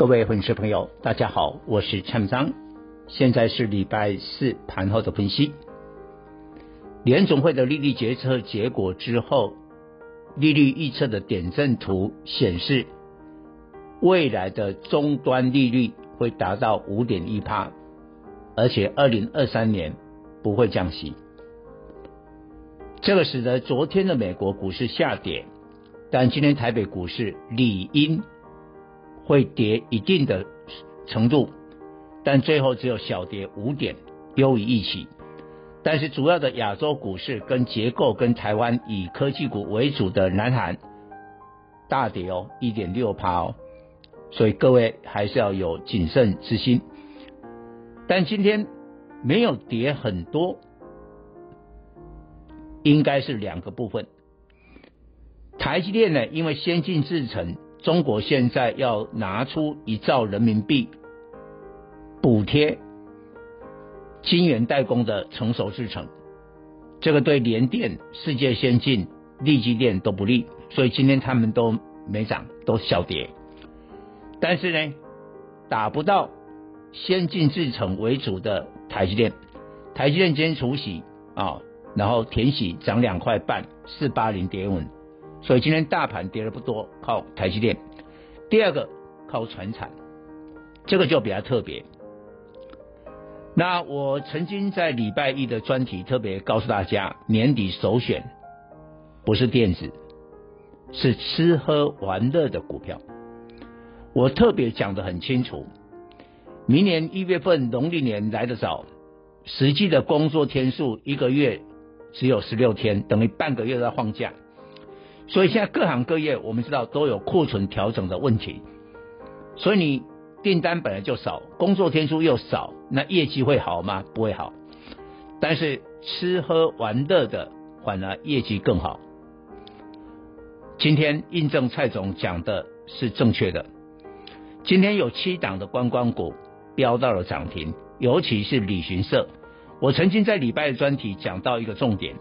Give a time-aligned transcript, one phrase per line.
[0.00, 2.54] 各位粉丝朋友，大家好，我是蔡明彰，
[3.06, 5.52] 现在是礼拜四盘后的分析。
[7.04, 9.52] 联总会的利率决策结果之后，
[10.36, 12.86] 利率预测的点阵图显示，
[14.00, 17.70] 未来的终端利率会达到五点一趴，
[18.56, 19.92] 而且二零二三年
[20.42, 21.12] 不会降息。
[23.02, 25.44] 这个使得昨天的美国股市下跌，
[26.10, 28.22] 但今天台北股市理应。
[29.24, 30.44] 会跌一定的
[31.06, 31.50] 程度，
[32.24, 33.96] 但最后只有小跌五点，
[34.34, 35.06] 优于预期。
[35.82, 40.76] 但是主要的亚洲股市跟结构跟台湾以科技股为主的南韩
[41.88, 43.54] 大跌哦，一点六趴哦，
[44.30, 46.82] 所以各位还是要有谨慎之心。
[48.06, 48.66] 但今天
[49.22, 50.58] 没有跌很多，
[52.82, 54.06] 应该是两个部分。
[55.58, 57.56] 台积电呢，因为先进制程。
[57.82, 60.88] 中国现在要拿出一兆人民币
[62.20, 62.78] 补贴
[64.22, 66.06] 晶圆代工的成熟制程，
[67.00, 69.08] 这个对联电、世界先进、
[69.40, 73.30] 力积电都不利，所以今天他们都没涨，都小跌。
[74.40, 74.94] 但是呢，
[75.70, 76.28] 打不到
[76.92, 79.32] 先进制程为主的台积电，
[79.94, 81.02] 台积电今天除息
[81.34, 81.62] 啊，
[81.96, 84.86] 然后填息涨两块半，四八零跌稳。
[85.42, 87.76] 所以今天大盘跌的不多，靠台积电。
[88.48, 88.88] 第二个
[89.28, 89.90] 靠传产，
[90.86, 91.84] 这个就比较特别。
[93.54, 98.24] 那我曾经在礼拜一的专题特别告诉大家，年底首选
[99.24, 99.90] 不是电子，
[100.92, 103.00] 是吃喝玩乐的股票。
[104.12, 105.66] 我特别讲得很清楚，
[106.66, 108.84] 明年一月份农历年来得早，
[109.44, 111.60] 实际的工作天数一个月
[112.12, 114.32] 只有十六天，等于半个月在放假。
[115.30, 118.62] 所以现在各行各业，我们知道都有库存调整的问题，
[119.54, 120.02] 所以你
[120.42, 124.02] 订单本来就少，工作天数又少，那业绩会好吗？
[124.12, 124.52] 不会好。
[125.40, 127.52] 但是吃喝玩乐的
[127.84, 128.98] 反而业绩更好。
[130.78, 133.66] 今天印证蔡总讲的是正确的。
[134.64, 136.34] 今天有七档的观光股
[136.74, 139.28] 飙到了涨停，尤其是旅行社。
[139.80, 142.16] 我曾经在礼拜的专题讲到一个重点，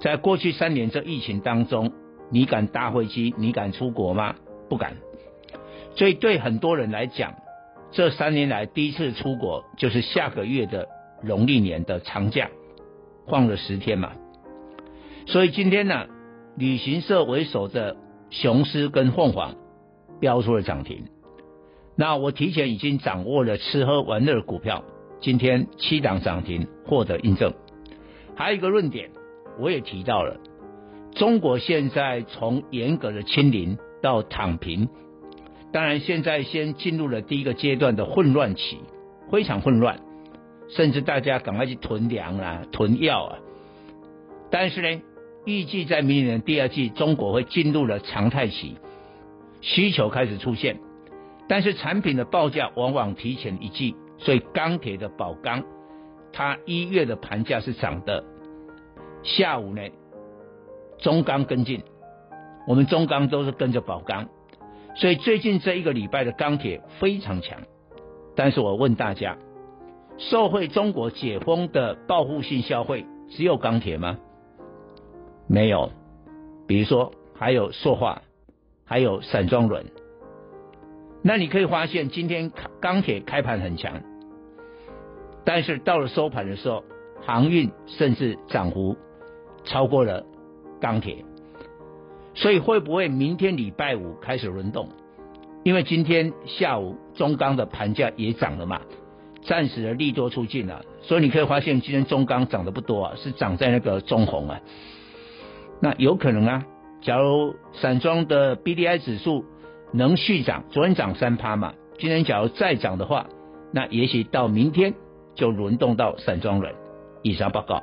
[0.00, 1.92] 在过去三年这疫情当中。
[2.30, 3.34] 你敢搭飞机？
[3.36, 4.34] 你敢出国吗？
[4.68, 4.96] 不敢。
[5.96, 7.34] 所以对很多人来讲，
[7.90, 10.88] 这三年来第一次出国就是下个月的
[11.22, 12.50] 农历年的长假，
[13.26, 14.12] 放了十天嘛。
[15.26, 16.06] 所以今天呢，
[16.56, 17.96] 旅行社为首的
[18.30, 19.56] 雄狮跟凤凰
[20.20, 21.06] 飙出了涨停。
[21.96, 24.84] 那我提前已经掌握了吃喝玩乐的股票，
[25.20, 27.52] 今天七档涨停获得印证。
[28.36, 29.10] 还有一个论点，
[29.58, 30.38] 我也提到了。
[31.14, 34.88] 中国现在从严格的清零到躺平，
[35.72, 38.78] 当然现在先进入了第一个阶段的混乱期，
[39.30, 40.00] 非常混乱，
[40.68, 43.38] 甚至大家赶快去囤粮啊、囤药啊。
[44.50, 45.02] 但是呢，
[45.44, 48.76] 预计在明年第二季，中国会进入了常态期，
[49.60, 50.78] 需求开始出现，
[51.48, 55.64] 但是产品的报价往往提前一季，所以钢铁的宝钢，
[56.32, 58.22] 它一月的盘价是涨的，
[59.24, 59.82] 下午呢。
[60.98, 61.82] 中钢跟进，
[62.66, 64.28] 我们中钢都是跟着宝钢，
[64.94, 67.60] 所以最近这一个礼拜的钢铁非常强。
[68.34, 69.36] 但是我问大家，
[70.16, 74.18] 受惠中国解封的报复性消费，只有钢铁吗？
[75.46, 75.90] 没有，
[76.66, 78.22] 比如说还有塑化，
[78.84, 79.86] 还有散装轮。
[81.22, 84.02] 那你可以发现，今天钢铁开盘很强，
[85.44, 86.84] 但是到了收盘的时候，
[87.24, 88.96] 航运甚至涨幅
[89.64, 90.24] 超过了。
[90.80, 91.24] 钢铁，
[92.34, 94.88] 所以会不会明天礼拜五开始轮动？
[95.64, 98.80] 因为今天下午中钢的盘价也涨了嘛，
[99.42, 104.60] 暂时的利多出尽了，所以你可以发现今天中钢涨得不多啊，是涨在那个中红啊。
[105.80, 106.64] 那有可能啊，
[107.02, 109.44] 假如散装的 BDI 指数
[109.92, 113.26] 能续涨，昨天涨三趴嘛，今天假如再涨的话，
[113.72, 114.94] 那也许到明天
[115.34, 116.74] 就轮动到散装轮。
[117.22, 117.82] 以上报告。